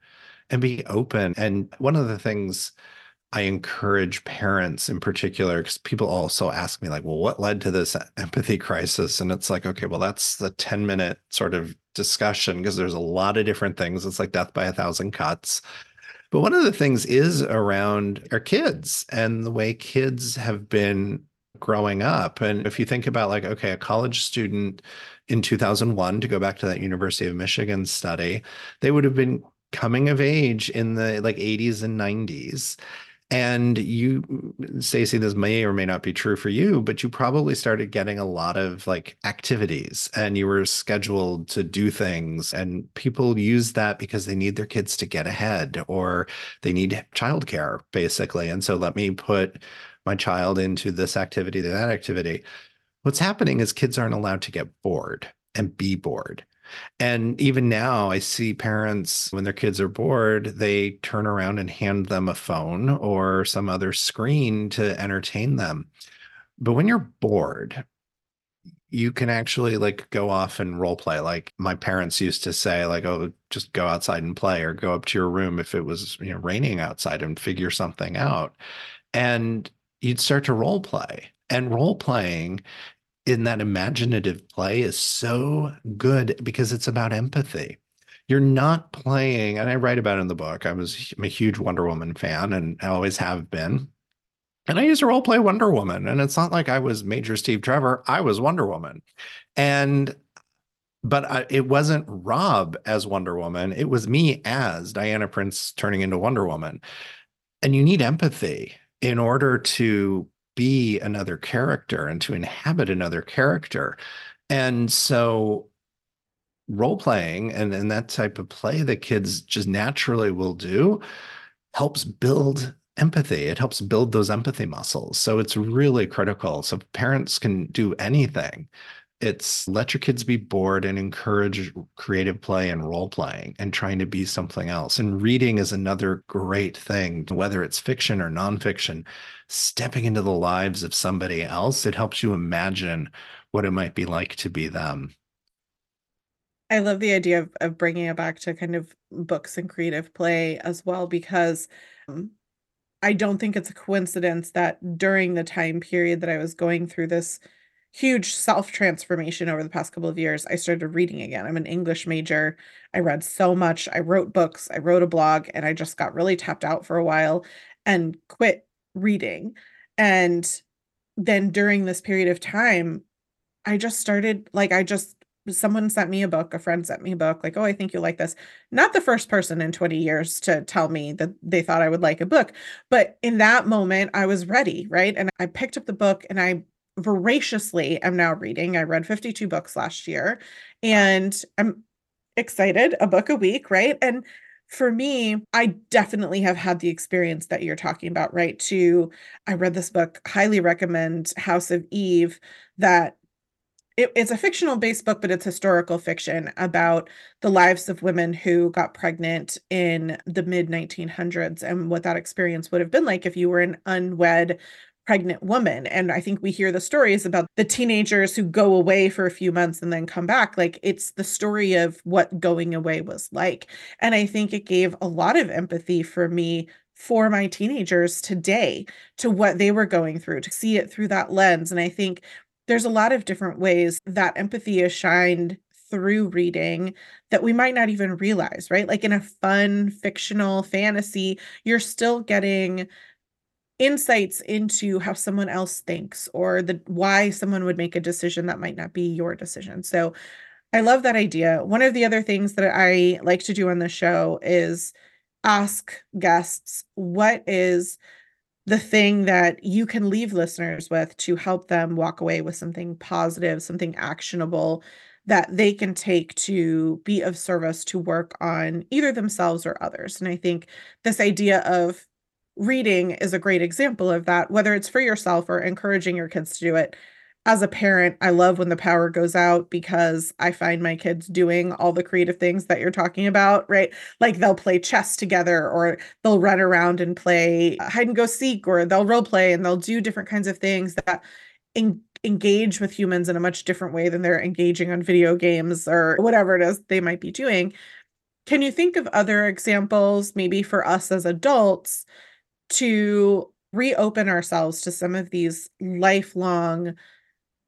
[0.49, 1.33] and be open.
[1.37, 2.71] And one of the things
[3.31, 7.71] I encourage parents in particular, because people also ask me, like, well, what led to
[7.71, 9.21] this empathy crisis?
[9.21, 12.99] And it's like, okay, well, that's the 10 minute sort of discussion because there's a
[12.99, 14.05] lot of different things.
[14.05, 15.61] It's like death by a thousand cuts.
[16.31, 21.23] But one of the things is around our kids and the way kids have been
[21.59, 22.41] growing up.
[22.41, 24.81] And if you think about, like, okay, a college student
[25.27, 28.43] in 2001, to go back to that University of Michigan study,
[28.81, 32.77] they would have been coming of age in the like 80s and 90s
[33.31, 34.23] and you,
[34.79, 38.17] Stacy, this may or may not be true for you, but you probably started getting
[38.17, 42.53] a lot of like activities and you were scheduled to do things.
[42.53, 46.27] And people use that because they need their kids to get ahead or
[46.63, 48.49] they need childcare, basically.
[48.49, 49.61] And so let me put
[50.07, 52.43] my child into this activity, that activity.
[53.03, 56.45] What's happening is kids aren't allowed to get bored and be bored.
[56.99, 61.69] And even now, I see parents, when their kids are bored, they turn around and
[61.69, 65.87] hand them a phone or some other screen to entertain them.
[66.59, 67.85] But when you're bored,
[68.89, 71.19] you can actually like go off and role play.
[71.19, 74.93] Like my parents used to say, like, oh, just go outside and play or go
[74.93, 78.55] up to your room if it was, you know, raining outside and figure something out.
[79.13, 79.69] And
[80.01, 81.31] you'd start to role play.
[81.51, 82.61] And role playing
[83.25, 87.77] in that imaginative play is so good because it's about empathy.
[88.27, 90.65] You're not playing, and I write about in the book.
[90.65, 93.89] I was I'm a huge Wonder Woman fan and I always have been.
[94.67, 96.07] And I used to role play Wonder Woman.
[96.07, 99.01] And it's not like I was Major Steve Trevor, I was Wonder Woman.
[99.55, 100.15] And
[101.03, 103.71] but I, it wasn't Rob as Wonder Woman.
[103.71, 106.81] It was me as Diana Prince turning into Wonder Woman.
[107.61, 110.27] And you need empathy in order to
[110.59, 113.97] be another character and to inhabit another character.
[114.49, 115.69] And so
[116.67, 120.99] role playing and, and that type of play that kids just naturally will do
[121.75, 123.45] helps build empathy.
[123.45, 125.17] It helps build those empathy muscles.
[125.17, 126.61] So it's really critical.
[126.61, 128.67] So parents can do anything.
[129.21, 133.99] It's let your kids be bored and encourage creative play and role playing and trying
[133.99, 134.97] to be something else.
[134.97, 139.05] And reading is another great thing, whether it's fiction or nonfiction,
[139.49, 141.85] stepping into the lives of somebody else.
[141.85, 143.09] It helps you imagine
[143.51, 145.13] what it might be like to be them.
[146.69, 150.13] I love the idea of, of bringing it back to kind of books and creative
[150.13, 151.67] play as well, because
[152.07, 152.31] um,
[153.01, 156.87] I don't think it's a coincidence that during the time period that I was going
[156.87, 157.39] through this
[157.91, 161.45] huge self transformation over the past couple of years, I started reading again.
[161.45, 162.57] I'm an English major.
[162.93, 163.89] I read so much.
[163.91, 166.97] I wrote books, I wrote a blog, and I just got really tapped out for
[166.97, 167.45] a while
[167.85, 169.55] and quit reading.
[169.97, 170.49] And
[171.17, 173.03] then during this period of time,
[173.65, 175.15] I just started like I just
[175.49, 177.93] someone sent me a book, a friend sent me a book, like, oh, I think
[177.93, 178.35] you like this.
[178.71, 182.01] Not the first person in 20 years to tell me that they thought I would
[182.01, 182.53] like a book.
[182.89, 185.15] But in that moment, I was ready, right?
[185.17, 186.63] And I picked up the book and I
[187.01, 188.77] voraciously am now reading.
[188.77, 190.39] I read 52 books last year
[190.83, 191.83] and I'm
[192.37, 193.97] excited, a book a week, right?
[194.01, 194.23] And
[194.67, 198.57] for me, I definitely have had the experience that you're talking about, right?
[198.59, 199.11] To
[199.47, 202.39] I read this book, highly recommend House of Eve,
[202.77, 203.17] that
[203.97, 207.09] it, it's a fictional based book, but it's historical fiction about
[207.41, 212.71] the lives of women who got pregnant in the mid 1900s and what that experience
[212.71, 214.57] would have been like if you were an unwed
[215.09, 215.87] pregnant woman.
[215.87, 219.31] And I think we hear the stories about the teenagers who go away for a
[219.31, 220.55] few months and then come back.
[220.55, 223.65] Like it's the story of what going away was like.
[224.01, 228.85] And I think it gave a lot of empathy for me for my teenagers today
[229.17, 231.71] to what they were going through, to see it through that lens.
[231.71, 232.21] And I think
[232.67, 235.57] there's a lot of different ways that empathy is shined
[235.89, 236.93] through reading
[237.31, 238.87] that we might not even realize, right?
[238.87, 242.87] Like in a fun fictional fantasy, you're still getting
[243.79, 248.59] insights into how someone else thinks or the why someone would make a decision that
[248.59, 249.83] might not be your decision.
[249.83, 250.13] So
[250.73, 251.63] I love that idea.
[251.65, 254.93] One of the other things that I like to do on the show is
[255.43, 257.97] ask guests what is
[258.65, 262.95] the thing that you can leave listeners with to help them walk away with something
[262.97, 264.83] positive, something actionable
[265.25, 270.21] that they can take to be of service to work on either themselves or others.
[270.21, 270.67] And I think
[271.03, 272.07] this idea of
[272.59, 276.59] reading is a great example of that, whether it's for yourself or encouraging your kids
[276.59, 276.95] to do it
[277.45, 281.27] as a parent, I love when the power goes out because I find my kids
[281.27, 283.91] doing all the creative things that you're talking about, right?
[284.19, 288.67] Like they'll play chess together or they'll run around and play hide and go seek
[288.67, 291.23] or they'll role play and they'll do different kinds of things that
[291.75, 295.87] en- engage with humans in a much different way than they're engaging on video games
[295.87, 297.73] or whatever it is they might be doing.
[298.45, 302.05] Can you think of other examples, maybe for us as adults,
[302.69, 306.95] to reopen ourselves to some of these lifelong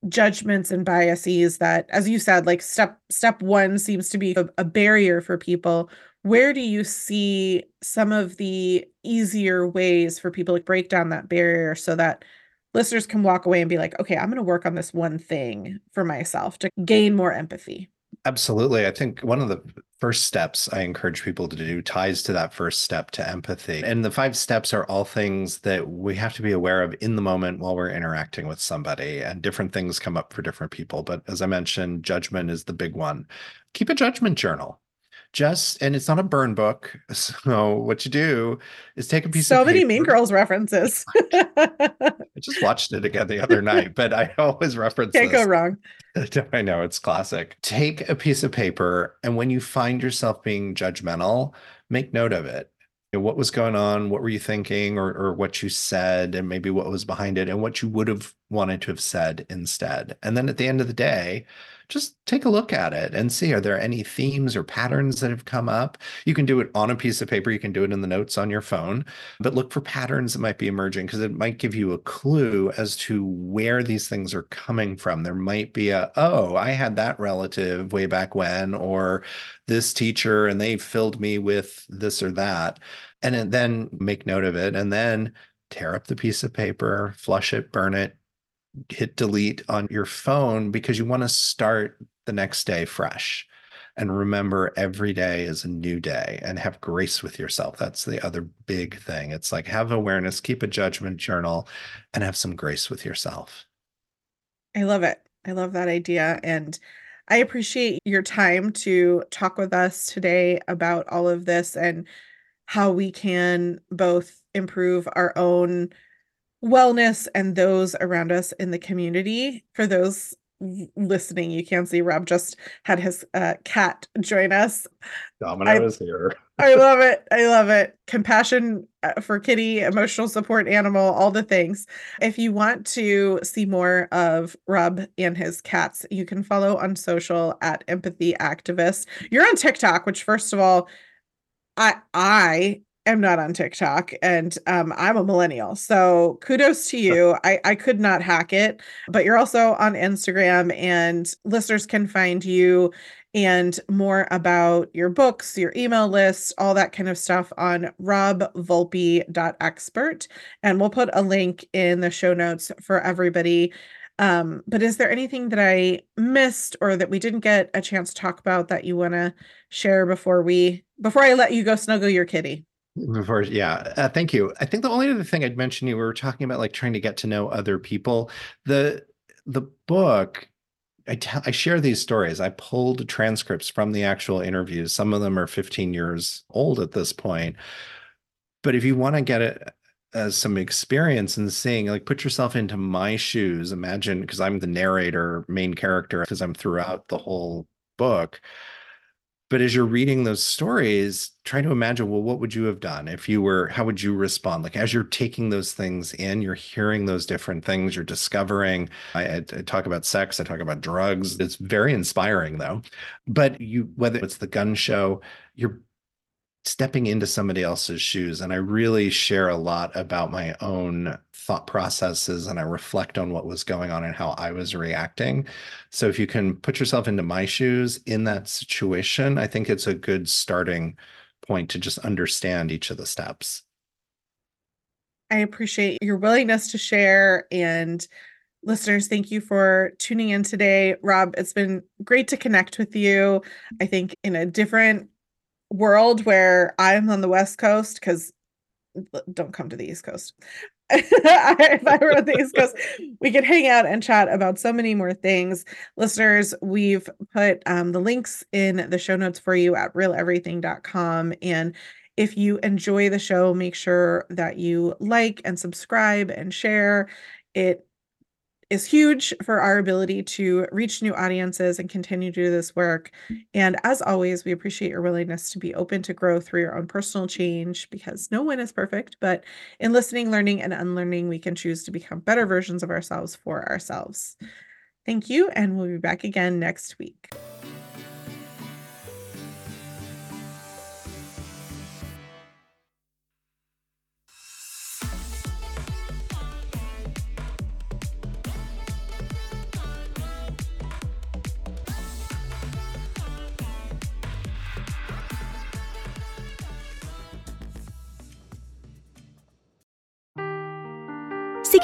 [0.10, 4.50] judgments and biases that as you said like step step 1 seems to be a,
[4.58, 5.90] a, barrier for people.
[6.24, 11.30] Where do you see some of the easier ways for people to break down that
[11.30, 12.26] barrier so that
[12.74, 15.18] listeners can walk away and be like okay i'm going to work on this one
[15.20, 17.90] thing for myself to gain more empathy
[18.24, 18.86] Absolutely.
[18.86, 19.62] I think one of the
[20.00, 23.82] first steps I encourage people to do ties to that first step to empathy.
[23.84, 27.16] And the five steps are all things that we have to be aware of in
[27.16, 29.22] the moment while we're interacting with somebody.
[29.24, 31.02] And different things come up for different people.
[31.02, 33.28] But as I mentioned, judgment is the big one.
[33.74, 34.80] Keep a judgment journal
[35.34, 38.60] just and it's not a burn book so what you do
[38.96, 41.06] is take a piece so of So many mean girls references.
[41.34, 45.46] I just watched it again the other night but i always reference can't this.
[45.46, 45.78] go wrong.
[46.52, 47.58] I know it's classic.
[47.62, 51.54] Take a piece of paper and when you find yourself being judgmental
[51.90, 52.72] make note of it.
[53.14, 56.70] What was going on what were you thinking or, or what you said and maybe
[56.70, 60.18] what was behind it and what you would have wanted to have said instead.
[60.24, 61.46] And then at the end of the day
[61.92, 65.30] just take a look at it and see are there any themes or patterns that
[65.30, 65.98] have come up?
[66.26, 68.08] You can do it on a piece of paper you can do it in the
[68.08, 69.06] notes on your phone
[69.40, 72.72] but look for patterns that might be emerging because it might give you a clue
[72.78, 75.24] as to where these things are coming from.
[75.24, 79.24] There might be a oh i had that relative way back when or
[79.68, 82.80] this teacher and they filled me with this or that
[83.22, 85.34] and then make note of it and then
[85.70, 88.16] tear up the piece of paper flush it burn it
[88.90, 93.48] hit delete on your phone because you want to start the next day fresh
[93.98, 97.78] and remember every day is a new day and have grace with yourself.
[97.78, 99.32] That's the other big thing.
[99.32, 101.68] It's like have awareness, keep a judgment journal,
[102.14, 103.66] and have some grace with yourself.
[104.76, 105.20] I love it.
[105.46, 106.40] I love that idea.
[106.44, 106.80] And
[107.28, 112.08] I appreciate your time to talk with us today about all of this and
[112.66, 115.90] how we can both improve our own
[116.64, 119.64] wellness and those around us in the community.
[119.74, 120.36] For those
[120.96, 124.88] listening, you can't see Rob just had his uh, cat join us.
[125.40, 126.36] Domino I- is here.
[126.60, 127.28] I love it.
[127.32, 127.98] I love it.
[128.06, 131.88] Compassion uh, for kitty, emotional support animal, all the things.
[132.22, 136.96] If you want to see more of Rob and his cats, you can follow on
[136.96, 139.08] social at empathy activist.
[139.32, 140.88] You're on TikTok, which first of all,
[141.78, 145.76] I I am not on TikTok and um, I'm a millennial.
[145.76, 147.36] So kudos to you.
[147.44, 152.46] I, I could not hack it, but you're also on Instagram and listeners can find
[152.46, 152.94] you
[153.34, 160.28] and more about your books, your email list, all that kind of stuff on robvolpe.expert.
[160.64, 163.72] And we'll put a link in the show notes for everybody.
[164.20, 168.14] Um, but is there anything that I missed or that we didn't get a chance
[168.14, 169.34] to talk about that you want to
[169.70, 172.66] share before we before I let you go snuggle your kitty?
[172.96, 174.54] Before, yeah, uh, thank you.
[174.60, 176.94] I think the only other thing I'd mention you we were talking about like trying
[176.94, 178.30] to get to know other people.
[178.66, 179.06] The
[179.46, 180.50] the book
[181.08, 182.40] I tell I share these stories.
[182.42, 184.94] I pulled transcripts from the actual interviews.
[184.94, 187.56] Some of them are 15 years old at this point.
[188.64, 189.74] But if you want to get it
[190.14, 194.68] as some experience in seeing, like put yourself into my shoes, imagine because I'm the
[194.68, 197.68] narrator, main character, because I'm throughout the whole
[197.98, 198.42] book.
[199.52, 203.10] But as you're reading those stories, try to imagine, well, what would you have done
[203.10, 204.64] if you were, how would you respond?
[204.64, 208.88] Like as you're taking those things in, you're hearing those different things, you're discovering.
[209.14, 211.38] I, I, talk about sex, I talk about drugs.
[211.38, 212.82] It's very inspiring though.
[213.28, 215.20] But you, whether it's the gun show,
[215.56, 215.82] you're
[216.66, 218.42] stepping into somebody else's shoes.
[218.42, 223.32] And I really share a lot about my own thought processes and I reflect on
[223.32, 225.48] what was going on and how I was reacting.
[225.90, 229.88] So if you can put yourself into my shoes in that situation, I think it's
[229.88, 230.98] a good starting
[231.48, 233.64] point to just understand each of the steps.
[235.32, 238.06] I appreciate your willingness to share and
[238.64, 240.96] listeners, thank you for tuning in today.
[241.02, 243.42] Rob, it's been great to connect with you.
[243.80, 245.10] I think in a different
[245.72, 248.32] world where I'm on the West Coast, because
[249.32, 250.34] don't come to the East Coast.
[250.94, 252.76] if I were on the East Coast,
[253.22, 255.64] we could hang out and chat about so many more things.
[255.96, 261.34] Listeners, we've put um, the links in the show notes for you at realeverything.com.
[261.42, 261.76] And
[262.18, 267.08] if you enjoy the show, make sure that you like and subscribe and share.
[267.54, 267.86] It
[268.72, 273.12] is huge for our ability to reach new audiences and continue to do this work.
[273.54, 276.88] And as always, we appreciate your willingness to be open to grow through your own
[276.88, 279.18] personal change because no one is perfect.
[279.20, 279.44] But
[279.82, 283.70] in listening, learning, and unlearning, we can choose to become better versions of ourselves for
[283.70, 284.38] ourselves.
[285.06, 287.30] Thank you, and we'll be back again next week.